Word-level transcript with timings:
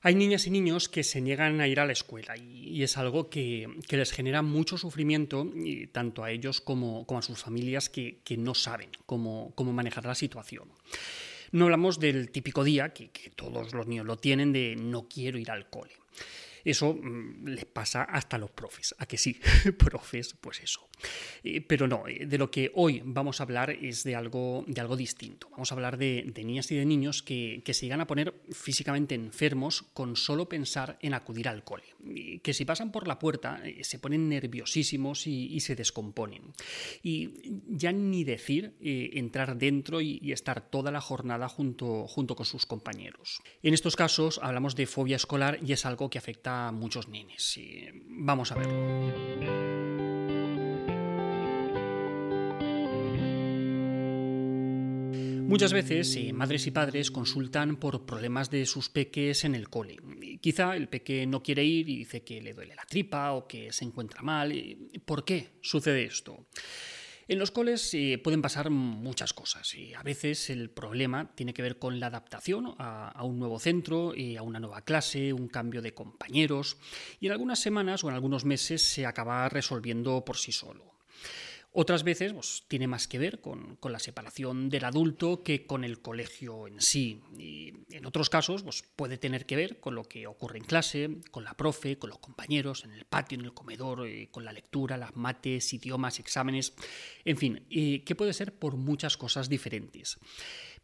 Hay 0.00 0.14
niñas 0.14 0.46
y 0.46 0.50
niños 0.50 0.88
que 0.88 1.02
se 1.02 1.20
niegan 1.20 1.60
a 1.60 1.66
ir 1.66 1.80
a 1.80 1.86
la 1.86 1.92
escuela 1.92 2.36
y, 2.36 2.82
es 2.82 2.96
algo 2.96 3.28
que, 3.28 3.68
les 3.90 4.12
genera 4.12 4.42
mucho 4.42 4.78
sufrimiento 4.78 5.50
tanto 5.92 6.22
a 6.22 6.30
ellos 6.30 6.60
como, 6.60 7.04
a 7.08 7.22
sus 7.22 7.42
familias 7.42 7.88
que, 7.88 8.20
no 8.38 8.54
saben 8.54 8.90
cómo, 9.06 9.52
manejar 9.58 10.04
la 10.04 10.14
situación. 10.14 10.68
No 11.50 11.64
hablamos 11.64 11.98
del 11.98 12.30
típico 12.30 12.62
día 12.62 12.92
que, 12.92 13.08
que 13.08 13.30
todos 13.30 13.72
los 13.74 13.86
niños 13.86 14.06
lo 14.06 14.18
tienen 14.18 14.52
de 14.52 14.76
no 14.76 15.08
quiero 15.08 15.38
ir 15.38 15.50
al 15.50 15.68
cole. 15.70 15.92
Eso 16.64 16.94
mm, 16.94 17.46
les 17.48 17.64
pasa 17.64 18.02
hasta 18.02 18.36
a 18.36 18.38
los 18.38 18.50
profes, 18.50 18.94
a 18.98 19.06
que 19.06 19.18
sí, 19.18 19.40
profes, 19.78 20.34
pues 20.40 20.60
eso. 20.60 20.88
Eh, 21.44 21.60
pero 21.60 21.86
no, 21.86 22.08
eh, 22.08 22.26
de 22.26 22.38
lo 22.38 22.50
que 22.50 22.70
hoy 22.74 23.02
vamos 23.04 23.40
a 23.40 23.44
hablar 23.44 23.70
es 23.70 24.04
de 24.04 24.16
algo, 24.16 24.64
de 24.66 24.80
algo 24.80 24.96
distinto. 24.96 25.48
Vamos 25.50 25.70
a 25.72 25.74
hablar 25.74 25.96
de, 25.98 26.32
niñas 26.44 26.70
y 26.70 26.76
de 26.76 26.84
niños 26.84 27.22
que, 27.22 27.62
se 27.68 27.86
llegan 27.86 28.00
a 28.00 28.06
poner 28.06 28.34
físicamente 28.50 29.14
enfermos 29.14 29.82
con 29.92 30.16
solo 30.16 30.48
pensar 30.48 30.98
en 31.00 31.14
acudir 31.14 31.48
al 31.48 31.64
cole. 31.64 31.84
Que 32.42 32.54
si 32.54 32.64
pasan 32.64 32.92
por 32.92 33.06
la 33.06 33.18
puerta 33.18 33.60
eh, 33.64 33.84
se 33.84 33.98
ponen 33.98 34.28
nerviosísimos 34.28 35.26
y, 35.26 35.58
se 35.60 35.74
descomponen. 35.74 36.52
Y 37.02 37.30
ya 37.68 37.92
ni 37.92 38.24
decir 38.24 38.76
entrar 38.80 39.56
dentro 39.58 40.00
y, 40.00 40.32
estar 40.32 40.70
toda 40.70 40.90
la 40.90 41.00
jornada 41.00 41.48
junto, 41.48 42.06
junto 42.06 42.36
con 42.36 42.46
sus 42.46 42.66
compañeros. 42.66 43.42
En 43.62 43.74
estos 43.74 43.96
casos 43.96 44.38
hablamos 44.42 44.76
de 44.76 44.86
fobia 44.86 45.16
escolar 45.16 45.58
y 45.64 45.72
es 45.72 45.84
algo 45.84 46.10
que 46.10 46.18
afecta 46.18 46.68
a 46.68 46.72
muchos 46.72 47.08
nenes. 47.08 47.58
vamos 48.06 48.52
a 48.52 48.54
verlo. 48.56 49.68
Muchas 55.48 55.72
veces 55.72 56.14
eh, 56.16 56.34
madres 56.34 56.66
y 56.66 56.70
padres 56.70 57.10
consultan 57.10 57.76
por 57.76 58.04
problemas 58.04 58.50
de 58.50 58.66
sus 58.66 58.90
peques 58.90 59.44
en 59.44 59.54
el 59.54 59.70
cole. 59.70 59.96
Quizá 60.40 60.76
el 60.76 60.88
peque 60.88 61.26
no 61.26 61.42
quiere 61.42 61.64
ir 61.64 61.88
y 61.88 61.96
dice 61.96 62.22
que 62.22 62.40
le 62.40 62.54
duele 62.54 62.74
la 62.74 62.84
tripa 62.84 63.32
o 63.32 63.46
que 63.46 63.72
se 63.72 63.84
encuentra 63.84 64.22
mal. 64.22 64.52
¿Por 65.04 65.24
qué 65.24 65.58
sucede 65.60 66.04
esto? 66.04 66.46
En 67.28 67.38
los 67.38 67.50
coles 67.50 67.92
eh, 67.92 68.18
pueden 68.24 68.40
pasar 68.40 68.70
muchas 68.70 69.34
cosas 69.34 69.74
y 69.74 69.92
a 69.92 70.02
veces 70.02 70.48
el 70.48 70.70
problema 70.70 71.34
tiene 71.34 71.52
que 71.52 71.60
ver 71.60 71.78
con 71.78 72.00
la 72.00 72.06
adaptación 72.06 72.74
a, 72.78 73.22
un 73.22 73.38
nuevo 73.38 73.58
centro, 73.58 74.14
y 74.14 74.38
a 74.38 74.42
una 74.42 74.58
nueva 74.58 74.80
clase, 74.80 75.34
un 75.34 75.48
cambio 75.48 75.82
de 75.82 75.92
compañeros 75.92 76.78
y 77.20 77.26
en 77.26 77.32
algunas 77.32 77.58
semanas 77.58 78.02
o 78.02 78.08
en 78.08 78.14
algunos 78.14 78.46
meses 78.46 78.80
se 78.80 79.04
acaba 79.04 79.46
resolviendo 79.50 80.24
por 80.24 80.38
sí 80.38 80.52
solo. 80.52 80.94
Otras 81.80 82.02
veces 82.02 82.32
pues, 82.32 82.64
tiene 82.66 82.88
más 82.88 83.06
que 83.06 83.20
ver 83.20 83.40
con, 83.40 83.78
la 83.80 84.00
separación 84.00 84.68
del 84.68 84.84
adulto 84.84 85.44
que 85.44 85.64
con 85.64 85.84
el 85.84 86.00
colegio 86.00 86.66
en 86.66 86.80
sí. 86.80 87.22
Y 87.38 87.72
en 87.90 88.04
otros 88.04 88.30
casos 88.30 88.64
pues, 88.64 88.82
puede 88.96 89.16
tener 89.16 89.46
que 89.46 89.54
ver 89.54 89.78
con 89.78 89.94
lo 89.94 90.02
que 90.02 90.26
ocurre 90.26 90.58
en 90.58 90.64
clase, 90.64 91.18
con 91.30 91.44
la 91.44 91.54
profe, 91.54 91.96
con 91.96 92.10
los 92.10 92.18
compañeros, 92.18 92.82
en 92.82 92.90
el 92.90 93.04
patio, 93.04 93.38
en 93.38 93.44
el 93.44 93.54
comedor, 93.54 94.08
eh, 94.08 94.26
con 94.32 94.44
la 94.44 94.52
lectura, 94.52 94.96
las 94.96 95.14
mates, 95.14 95.72
idiomas, 95.72 96.18
exámenes, 96.18 96.74
en 97.24 97.36
fin, 97.36 97.64
que 97.68 98.14
puede 98.16 98.32
ser 98.32 98.58
por 98.58 98.74
muchas 98.74 99.16
cosas 99.16 99.48
diferentes. 99.48 100.18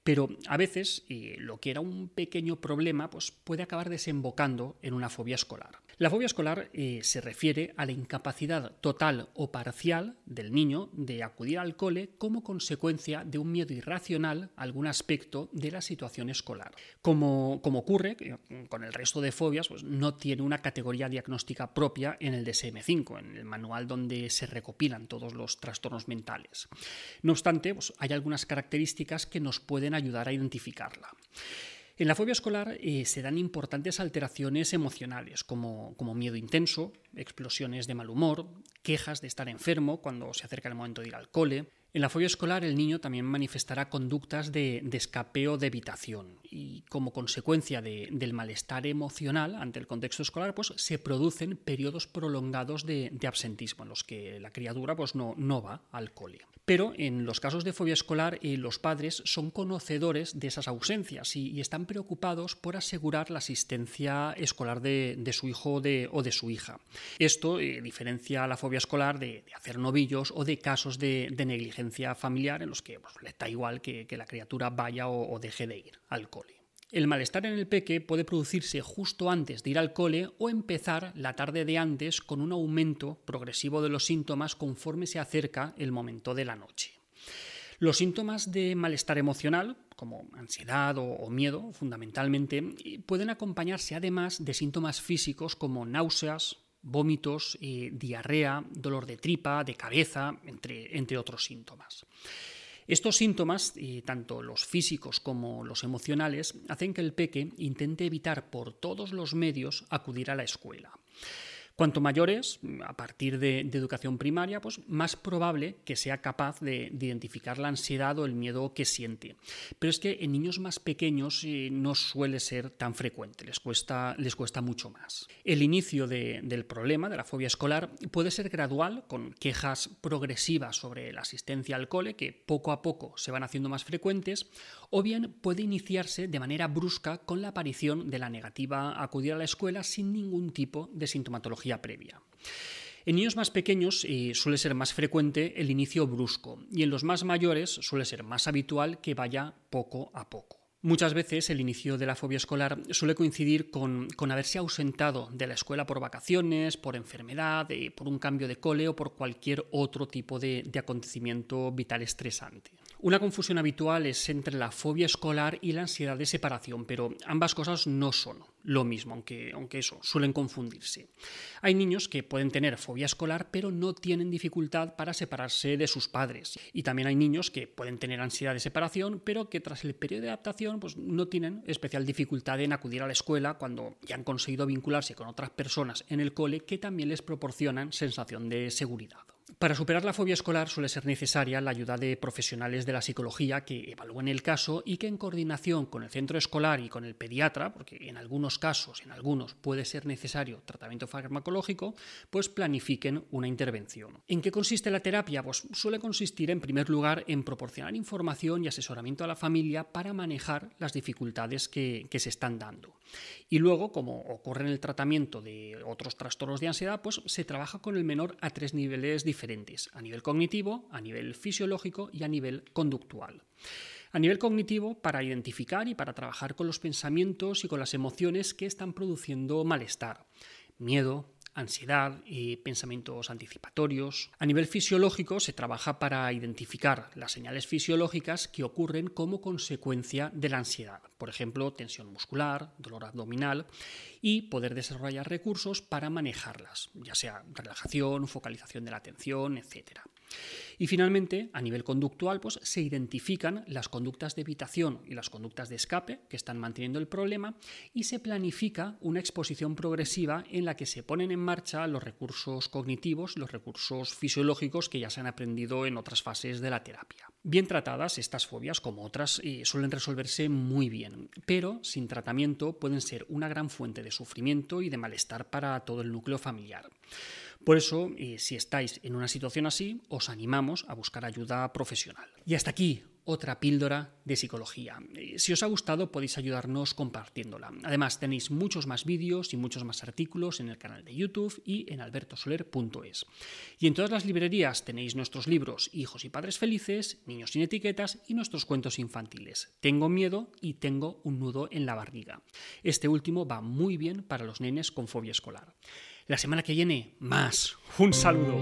Pero 0.05 0.29
a 0.49 0.57
veces 0.57 1.05
lo 1.39 1.59
que 1.59 1.71
era 1.71 1.81
un 1.81 2.09
pequeño 2.09 2.61
problema 2.61 3.11
pues, 3.11 3.31
puede 3.33 3.63
acabar 3.63 3.89
desembocando 3.89 4.77
en 4.83 4.95
una 4.95 5.09
fobia 5.09 5.35
escolar. 5.35 5.81
La 5.97 6.11
fobia 6.11 6.27
escolar 6.27 6.71
eh, 6.73 7.01
se 7.03 7.21
refiere 7.21 7.73
a 7.77 7.87
la 7.87 7.93
incapacidad 7.93 8.73
total 8.81 9.29
o 9.35 9.53
parcial 9.53 10.17
del 10.27 10.53
niño 10.53 10.91
de 10.93 11.23
acudir 11.23 11.59
al 11.59 11.77
cole 11.77 12.11
como 12.19 12.43
consecuencia 12.43 13.25
de 13.25 13.39
un 13.39 13.53
miedo 13.53 13.73
irracional 13.73 14.51
a 14.57 14.63
algún 14.63 14.89
aspecto 14.89 15.49
de 15.53 15.71
la 15.71 15.81
situación 15.81 16.31
escolar. 16.31 16.73
Como, 17.01 17.61
como 17.63 17.79
ocurre 17.79 18.17
con 18.69 18.83
el 18.83 18.93
resto 18.93 19.21
de 19.21 19.31
fobias, 19.31 19.69
pues 19.69 19.85
no 19.85 20.15
tiene 20.15 20.43
una 20.43 20.59
categoría 20.59 21.09
diagnóstica 21.09 21.73
propia 21.73 22.17
en 22.19 22.35
el 22.35 22.45
DSM-5, 22.45 23.21
en 23.21 23.37
el 23.37 23.45
manual 23.45 23.87
donde 23.87 24.31
se 24.31 24.47
recopilan 24.47 25.07
todos 25.07 25.33
los 25.33 25.61
trastornos 25.61 26.09
mentales. 26.09 26.69
No 27.23 27.33
obstante, 27.33 27.73
pues, 27.73 27.93
hay 27.99 28.13
algunas 28.13 28.47
características 28.47 29.27
que 29.27 29.41
nos 29.41 29.61
pueden 29.61 29.94
ayudar 29.95 30.29
a 30.29 30.33
identificarla. 30.33 31.09
En 31.97 32.09
la 32.09 32.17
fobia 32.17 32.33
escolar 32.33 32.77
eh, 32.81 33.05
se 33.05 33.23
dan 33.23 33.39
importantes 33.39 34.01
alteraciones 34.01 34.73
emocionales, 34.73 35.45
como, 35.45 35.95
como, 35.97 36.15
miedo 36.15 36.35
intenso, 36.35 36.93
explosiones 37.15 37.87
de 37.87 37.95
mal 37.95 38.11
humor, 38.11 38.49
quejas 38.83 39.21
de 39.21 39.29
estar 39.29 39.49
enfermo 39.49 40.03
cuando 40.03 40.35
se 40.35 40.45
acerca 40.45 40.69
el 40.69 40.75
momento 40.75 41.03
de 41.03 41.09
ir 41.09 41.15
al 41.15 41.31
cole, 41.31 41.69
en 41.95 42.01
la 42.01 42.09
fobia 42.09 42.27
escolar 42.27 42.65
el 42.65 42.75
niño 42.75 42.99
también 42.99 43.25
manifestará 43.25 43.89
conductas 43.89 44.51
de, 44.51 44.83
escapeo 44.93 45.59
de 45.59 45.69
evitación 45.69 46.41
y 46.43 46.83
como 46.89 47.13
consecuencia 47.13 47.81
del 47.83 48.33
malestar 48.33 48.89
emocional 48.89 49.55
ante 49.55 49.79
el 49.79 49.87
contexto 49.87 50.25
escolar 50.25 50.57
pues 50.57 50.73
se 50.77 50.99
producen 50.99 51.57
periodos 51.57 52.09
prolongados 52.09 52.85
de, 52.85 53.17
absentismo 53.25 53.85
en 53.85 53.91
los 53.91 54.03
que 54.03 54.41
la 54.41 54.51
criatura 54.51 54.97
pues 54.97 55.15
no, 55.15 55.35
no 55.39 55.63
va 55.63 55.83
al 55.93 56.13
cole. 56.13 56.41
Pero 56.65 56.93
en 56.97 57.27
los 57.27 57.41
casos 57.41 57.65
de 57.65 57.73
fobia 57.73 57.93
escolar 57.93 58.39
eh, 58.43 58.57
los 58.57 58.79
padres 58.79 59.23
son 59.27 59.51
conocedores 59.51 60.39
de 60.39 60.49
esas 60.49 60.69
ausencias 60.69 61.37
y, 61.37 61.61
están 61.61 61.87
preocupados 61.87 62.57
por 62.57 62.77
asegurar 62.77 63.31
la 63.31 63.39
asistencia 63.39 64.35
escolar 64.37 64.81
de, 64.81 65.31
su 65.33 65.49
hijo 65.49 65.75
o 65.75 65.81
de 66.23 66.33
su 66.33 66.51
hija. 66.51 66.79
Esto 67.19 67.61
eh, 67.61 67.81
diferencia 67.83 68.47
la 68.47 68.57
fobia 68.57 68.79
escolar 68.79 69.19
de, 69.19 69.45
hacer 69.55 69.79
novillos 69.79 70.33
o 70.35 70.45
de 70.45 70.59
casos 70.59 70.99
de 70.99 71.31
negligencia 71.47 72.15
familiar 72.15 72.63
en 72.63 72.71
los 72.71 72.83
que 72.83 73.01
pues, 73.01 73.15
le 73.23 73.35
da 73.39 73.49
igual 73.49 73.81
que, 73.81 74.07
la 74.15 74.27
criatura 74.27 74.71
vaya 74.71 75.09
o, 75.09 75.39
deje 75.39 75.67
de 75.67 75.79
ir 75.79 75.99
al 76.09 76.29
cole. 76.31 76.64
El 76.95 77.09
malestar 77.09 77.45
en 77.45 77.55
el 77.55 77.67
peque 77.67 78.01
puede 78.01 78.25
producirse 78.25 78.81
justo 78.81 79.29
antes 79.29 79.65
de 79.65 79.71
ir 79.71 79.81
al 79.81 79.93
cole 79.93 80.31
o 80.39 80.49
empezar 80.49 81.13
la 81.17 81.35
tarde 81.35 81.65
de 81.65 81.77
antes 81.77 82.21
con 82.21 82.41
un 82.41 82.53
aumento 82.53 83.19
progresivo 83.25 83.83
de 83.83 83.89
los 83.89 84.05
síntomas 84.05 84.55
conforme 84.55 85.09
se 85.09 85.19
acerca 85.19 85.75
el 85.77 85.91
momento 85.91 86.37
de 86.37 86.45
la 86.45 86.55
noche. 86.55 86.93
Los 87.81 87.97
síntomas 87.97 88.53
de 88.53 88.77
malestar 88.77 89.19
emocional, 89.19 89.77
como 89.97 90.29
ansiedad 90.35 90.95
o, 90.97 91.29
miedo, 91.31 91.73
fundamentalmente, 91.73 92.63
pueden 93.05 93.29
acompañarse 93.29 93.97
además 93.97 94.45
de 94.45 94.55
síntomas 94.55 95.01
físicos 95.01 95.57
como 95.57 95.85
náuseas, 95.85 96.59
vómitos, 96.81 97.59
diarrea, 97.61 98.63
dolor 98.71 99.07
de 99.07 99.17
tripa, 99.17 99.65
de 99.65 99.75
cabeza, 99.75 100.39
entre, 100.45 100.97
entre 100.97 101.19
otros 101.19 101.45
síntomas. 101.45 102.07
Estos 102.87 103.17
síntomas, 103.17 103.75
tanto 104.05 104.43
los 104.43 104.65
físicos 104.65 105.21
como 105.21 105.65
los 105.65 105.85
emocionales, 105.85 106.55
hacen 106.69 106.93
que 106.93 107.01
el 107.01 107.15
peque 107.15 107.53
intente 107.57 108.05
evitar 108.05 108.51
por 108.51 108.73
todos 108.73 109.13
los 109.13 109.35
medios 109.35 109.87
acudir 109.89 110.31
a 110.31 110.35
la 110.35 110.45
escuela. 110.45 110.93
Cuanto 111.77 112.01
mayores, 112.01 112.61
a 112.87 112.97
partir 112.97 113.41
de, 113.41 113.59
educación 113.61 114.17
primaria, 114.17 114.61
pues 114.61 114.79
más 114.87 115.17
probable 115.17 115.75
que 115.85 115.97
sea 115.97 116.23
capaz 116.23 116.61
de, 116.61 116.93
identificar 117.01 117.59
la 117.59 117.67
ansiedad 117.67 118.17
o 118.21 118.27
el 118.27 118.35
miedo 118.35 118.73
que 118.75 118.85
siente. 118.85 119.35
Pero 119.81 119.91
es 119.91 119.99
que 119.99 120.19
en 120.21 120.31
niños 120.31 120.61
más 120.61 120.79
pequeños 120.79 121.43
eh, 121.43 121.71
no 121.73 121.97
suele 121.97 122.39
ser 122.39 122.71
tan 122.71 122.95
frecuente, 122.95 123.45
les 123.45 123.59
cuesta, 123.59 124.15
les 124.19 124.37
cuesta 124.37 124.61
mucho 124.61 124.91
más. 124.91 125.27
El 125.43 125.63
inicio 125.63 126.07
del 126.07 126.65
problema, 126.65 127.09
de 127.09 127.17
la 127.17 127.25
fobia 127.25 127.49
escolar, 127.49 127.91
puede 128.13 128.31
ser 128.31 128.51
gradual, 128.51 129.05
con 129.09 129.33
quejas 129.33 129.91
progresivas 130.01 130.77
sobre 130.77 131.13
la 131.13 131.23
asistencia 131.23 131.75
al 131.75 131.89
cole, 131.89 132.15
que 132.15 132.33
poco 132.33 132.71
a 132.71 132.83
poco 132.83 133.15
se 133.17 133.33
van 133.33 133.43
haciendo 133.43 133.69
más 133.69 133.83
frecuentes, 133.83 134.47
o 134.91 135.03
bien 135.03 135.35
puede 135.41 135.63
iniciarse 135.63 136.29
de 136.29 136.41
manera 136.41 136.69
brusca 136.69 137.19
con 137.19 137.43
la 137.43 137.49
aparición 137.49 138.11
de 138.11 138.21
la 138.21 138.31
negativa 138.31 138.93
a 138.93 139.03
acudir 139.03 139.33
a 139.33 139.39
la 139.39 139.45
escuela 139.45 139.83
sin 139.83 140.13
ningún 140.13 140.53
tipo 140.53 140.89
de 140.93 141.09
sintomatología 141.09 141.64
previa. 141.81 142.21
En 143.07 143.17
niños 143.17 143.37
más 143.37 143.51
pequeños 143.51 144.07
eh, 144.09 144.33
suele 144.35 144.57
ser 144.57 144.75
más 144.75 144.95
frecuente 144.95 145.61
el 145.61 145.71
inicio 145.71 146.07
brusco 146.07 146.59
y 146.73 146.83
en 146.83 146.91
los 146.91 147.05
más 147.05 147.23
mayores 147.25 147.71
suele 147.71 148.07
ser 148.07 148.23
más 148.23 148.49
habitual 148.49 149.01
que 149.03 149.15
vaya 149.15 149.55
poco 149.69 150.11
a 150.15 150.31
poco. 150.31 150.61
Muchas 150.81 151.15
veces 151.15 151.49
el 151.49 151.61
inicio 151.61 151.97
de 151.97 152.07
la 152.07 152.15
fobia 152.15 152.37
escolar 152.37 152.79
suele 152.91 153.15
coincidir 153.15 153.71
con, 153.71 154.09
haberse 154.31 154.59
ausentado 154.59 155.29
de 155.33 155.47
la 155.47 155.55
escuela 155.55 155.87
por 155.87 156.01
vacaciones, 156.01 156.77
por 156.77 156.95
enfermedad, 156.97 157.71
eh, 157.71 157.91
por 157.91 158.07
un 158.07 158.19
cambio 158.19 158.49
de 158.49 158.57
cole 158.57 158.89
o 158.89 158.97
por 158.97 159.15
cualquier 159.15 159.67
otro 159.73 160.07
tipo 160.07 160.39
de 160.39 160.71
acontecimiento 160.79 161.73
vital 161.73 162.03
estresante. 162.03 162.71
Una 163.01 163.19
confusión 163.19 163.59
habitual 163.59 164.07
es 164.07 164.29
entre 164.31 164.57
la 164.57 164.71
fobia 164.71 165.07
escolar 165.07 165.59
y 165.61 165.73
la 165.73 165.83
ansiedad 165.83 166.17
de 166.17 166.25
separación, 166.25 166.87
pero 166.87 167.15
ambas 167.27 167.55
cosas 167.55 167.87
no 167.87 168.13
son 168.13 168.39
lo 168.65 168.85
mismo, 168.85 169.15
aunque, 169.15 169.53
aunque 169.53 169.79
eso, 169.79 169.99
suelen 170.03 170.33
confundirse. 170.33 171.09
Hay 171.61 171.75
niños 171.75 172.09
que 172.09 172.23
pueden 172.23 172.51
tener 172.51 172.79
fobia 172.79 173.07
escolar, 173.07 173.51
pero 173.51 173.71
no 173.71 173.95
tienen 173.95 174.31
dificultad 174.31 174.97
para 174.97 175.15
separarse 175.15 175.77
de 175.77 175.87
sus 175.87 176.09
padres. 176.09 176.59
Y 176.73 176.83
también 176.83 177.07
hay 177.09 177.15
niños 177.15 177.51
que 177.51 177.67
pueden 177.67 177.99
tener 177.99 178.21
ansiedad 178.21 178.55
de 178.55 178.61
separación, 178.61 179.21
pero 179.23 179.49
que 179.49 179.61
tras 179.61 179.85
el 179.85 179.95
periodo 179.95 180.23
de 180.23 180.29
adaptación 180.29 180.81
pues, 180.81 180.97
no 180.97 181.29
tienen 181.29 181.63
especial 181.67 182.07
dificultad 182.07 182.61
en 182.61 182.73
acudir 182.73 183.03
a 183.03 183.07
la 183.07 183.13
escuela 183.13 183.55
cuando 183.55 183.97
ya 184.03 184.17
han 184.17 184.25
conseguido 184.25 184.67
vincularse 184.67 185.15
con 185.15 185.29
otras 185.29 185.51
personas 185.51 186.05
en 186.09 186.21
el 186.21 186.33
cole 186.33 186.61
que 186.61 186.79
también 186.79 187.11
les 187.11 187.23
proporcionan 187.23 187.93
sensación 187.93 188.49
de 188.49 188.71
seguridad. 188.71 189.34
Para 189.65 189.75
superar 189.75 190.05
la 190.05 190.13
fobia 190.13 190.35
escolar 190.35 190.69
suele 190.69 190.91
ser 190.91 191.07
necesaria 191.07 191.59
la 191.59 191.71
ayuda 191.71 191.97
de 191.97 192.19
profesionales 192.19 192.85
de 192.85 192.93
la 192.93 193.01
psicología 193.01 193.65
que 193.65 193.93
evalúen 193.93 194.29
el 194.29 194.43
caso 194.43 194.83
y 194.85 194.99
que 194.99 195.07
en 195.07 195.17
coordinación 195.17 195.87
con 195.87 196.03
el 196.03 196.11
centro 196.11 196.37
escolar 196.37 196.81
y 196.81 196.91
con 196.91 197.07
el 197.07 197.15
pediatra, 197.15 197.73
porque 197.73 197.97
en 197.97 198.19
algunos 198.19 198.59
casos, 198.59 199.01
en 199.07 199.11
algunos 199.11 199.55
puede 199.55 199.87
ser 199.87 200.05
necesario 200.05 200.61
tratamiento 200.67 201.07
farmacológico, 201.07 201.95
pues 202.29 202.51
planifiquen 202.51 203.25
una 203.31 203.49
intervención. 203.49 204.19
¿En 204.29 204.43
qué 204.43 204.51
consiste 204.51 204.91
la 204.91 205.01
terapia? 205.01 205.43
Pues 205.43 205.67
suele 205.73 205.99
consistir 205.99 206.51
en 206.51 206.61
primer 206.61 206.91
lugar 206.91 207.25
en 207.27 207.43
proporcionar 207.43 207.97
información 207.97 208.65
y 208.65 208.69
asesoramiento 208.69 209.25
a 209.25 209.29
la 209.29 209.35
familia 209.35 209.85
para 209.85 210.13
manejar 210.13 210.69
las 210.79 210.93
dificultades 210.93 211.71
que, 211.71 212.07
que 212.11 212.19
se 212.19 212.29
están 212.29 212.59
dando. 212.59 212.97
Y 213.49 213.59
luego, 213.59 213.93
como 213.93 214.21
ocurre 214.23 214.63
en 214.63 214.73
el 214.73 214.81
tratamiento 214.81 215.41
de 215.41 215.79
otros 215.87 216.17
trastornos 216.17 216.61
de 216.61 216.69
ansiedad, 216.69 217.01
pues 217.03 217.23
se 217.27 217.45
trabaja 217.45 217.79
con 217.79 217.97
el 217.97 218.05
menor 218.05 218.37
a 218.41 218.51
tres 218.51 218.75
niveles 218.75 219.25
diferentes, 219.25 219.54
a 219.93 220.03
nivel 220.03 220.23
cognitivo, 220.23 220.89
a 220.91 221.01
nivel 221.01 221.35
fisiológico 221.35 222.11
y 222.13 222.25
a 222.25 222.29
nivel 222.29 222.65
conductual. 222.73 223.43
A 224.13 224.19
nivel 224.19 224.39
cognitivo, 224.39 225.01
para 225.01 225.23
identificar 225.23 225.89
y 225.89 225.95
para 225.95 226.15
trabajar 226.15 226.55
con 226.55 226.67
los 226.67 226.79
pensamientos 226.79 227.65
y 227.65 227.69
con 227.69 227.81
las 227.81 227.95
emociones 227.95 228.55
que 228.55 228.67
están 228.67 228.93
produciendo 228.93 229.65
malestar, 229.65 230.27
miedo, 230.79 231.34
ansiedad 231.55 232.21
y 232.27 232.57
pensamientos 232.57 233.31
anticipatorios. 233.31 234.31
A 234.39 234.47
nivel 234.47 234.67
fisiológico 234.67 235.41
se 235.41 235.53
trabaja 235.53 235.99
para 235.99 236.33
identificar 236.33 237.11
las 237.15 237.33
señales 237.33 237.67
fisiológicas 237.67 238.49
que 238.49 238.65
ocurren 238.65 239.09
como 239.09 239.41
consecuencia 239.41 240.31
de 240.35 240.49
la 240.49 240.59
ansiedad, 240.59 241.01
por 241.19 241.29
ejemplo, 241.29 241.73
tensión 241.73 242.09
muscular, 242.09 242.75
dolor 242.79 243.05
abdominal, 243.05 243.67
y 244.21 244.43
poder 244.43 244.75
desarrollar 244.75 245.29
recursos 245.29 245.83
para 245.83 246.11
manejarlas, 246.11 246.91
ya 246.95 247.15
sea 247.15 247.45
relajación, 247.53 248.29
focalización 248.29 248.85
de 248.85 248.91
la 248.91 248.99
atención, 248.99 249.59
etc. 249.59 250.01
Y 250.79 250.87
finalmente, 250.87 251.51
a 251.53 251.61
nivel 251.61 251.85
conductual, 251.85 252.41
pues, 252.41 252.59
se 252.63 252.81
identifican 252.81 253.65
las 253.69 253.89
conductas 253.89 254.35
de 254.35 254.43
evitación 254.43 255.01
y 255.07 255.15
las 255.15 255.31
conductas 255.31 255.69
de 255.69 255.77
escape 255.77 256.21
que 256.29 256.37
están 256.37 256.59
manteniendo 256.59 256.99
el 256.99 257.09
problema 257.09 257.57
y 257.93 258.05
se 258.05 258.19
planifica 258.19 258.97
una 259.01 259.21
exposición 259.21 259.77
progresiva 259.77 260.45
en 260.51 260.65
la 260.65 260.77
que 260.77 260.87
se 260.87 261.03
ponen 261.03 261.31
en 261.31 261.41
marcha 261.41 261.87
los 261.87 262.03
recursos 262.03 262.69
cognitivos, 262.69 263.39
los 263.39 263.53
recursos 263.53 264.15
fisiológicos 264.15 264.89
que 264.89 265.01
ya 265.01 265.11
se 265.11 265.21
han 265.21 265.27
aprendido 265.27 265.87
en 265.87 265.97
otras 265.97 266.23
fases 266.23 266.61
de 266.61 266.71
la 266.71 266.83
terapia. 266.83 267.31
Bien 267.43 267.67
tratadas, 267.67 268.19
estas 268.19 268.47
fobias, 268.47 268.81
como 268.81 269.05
otras, 269.05 269.41
eh, 269.45 269.63
suelen 269.65 269.91
resolverse 269.91 270.49
muy 270.49 270.89
bien, 270.89 271.29
pero 271.47 271.79
sin 271.83 272.09
tratamiento 272.09 272.79
pueden 272.79 273.01
ser 273.01 273.27
una 273.29 273.49
gran 273.49 273.71
fuente 273.71 274.03
de 274.03 274.11
sufrimiento 274.11 274.83
y 274.83 274.89
de 274.89 274.97
malestar 274.97 275.51
para 275.51 275.79
todo 275.81 276.01
el 276.01 276.11
núcleo 276.11 276.39
familiar. 276.39 276.89
Por 277.65 277.77
eso, 277.77 278.11
eh, 278.19 278.39
si 278.39 278.57
estáis 278.57 279.01
en 279.03 279.17
una 279.17 279.29
situación 279.29 279.67
así, 279.67 280.03
os 280.09 280.29
animamos 280.29 280.85
a 280.89 280.95
buscar 280.95 281.25
ayuda 281.25 281.73
profesional. 281.73 282.29
Y 282.45 282.55
hasta 282.55 282.71
aquí 282.71 283.03
otra 283.25 283.59
píldora 283.59 284.15
de 284.25 284.37
psicología. 284.37 284.99
Eh, 285.17 285.39
si 285.39 285.53
os 285.53 285.63
ha 285.63 285.67
gustado 285.67 286.13
podéis 286.13 286.37
ayudarnos 286.37 286.93
compartiéndola. 286.93 287.73
Además 287.83 288.21
tenéis 288.21 288.51
muchos 288.51 288.87
más 288.87 289.05
vídeos 289.05 289.55
y 289.55 289.57
muchos 289.57 289.85
más 289.85 290.03
artículos 290.03 290.61
en 290.61 290.69
el 290.69 290.79
canal 290.79 291.05
de 291.05 291.15
YouTube 291.15 291.63
y 291.65 291.91
en 291.93 292.01
albertosoler.es. 292.01 293.25
Y 293.79 293.87
en 293.87 293.95
todas 293.95 294.11
las 294.11 294.27
librerías 294.27 294.85
tenéis 294.85 295.17
nuestros 295.17 295.47
libros 295.47 295.91
Hijos 295.93 296.25
y 296.25 296.29
Padres 296.29 296.59
Felices, 296.59 297.23
Niños 297.27 297.53
sin 297.53 297.63
Etiquetas 297.63 298.19
y 298.29 298.35
nuestros 298.35 298.67
cuentos 298.67 298.99
infantiles. 298.99 299.75
Tengo 299.81 300.09
miedo 300.09 300.53
y 300.61 300.75
tengo 300.75 301.21
un 301.25 301.39
nudo 301.39 301.69
en 301.71 301.87
la 301.87 301.95
barriga. 301.95 302.43
Este 302.83 303.09
último 303.09 303.47
va 303.47 303.63
muy 303.63 303.97
bien 303.97 304.23
para 304.23 304.45
los 304.45 304.61
nenes 304.61 304.91
con 304.93 305.09
fobia 305.09 305.33
escolar. 305.33 305.75
La 306.27 306.39
semana 306.39 306.63
que 306.63 306.73
viene, 306.73 307.17
más. 307.19 307.77
Un 307.99 308.15
saludo. 308.15 308.57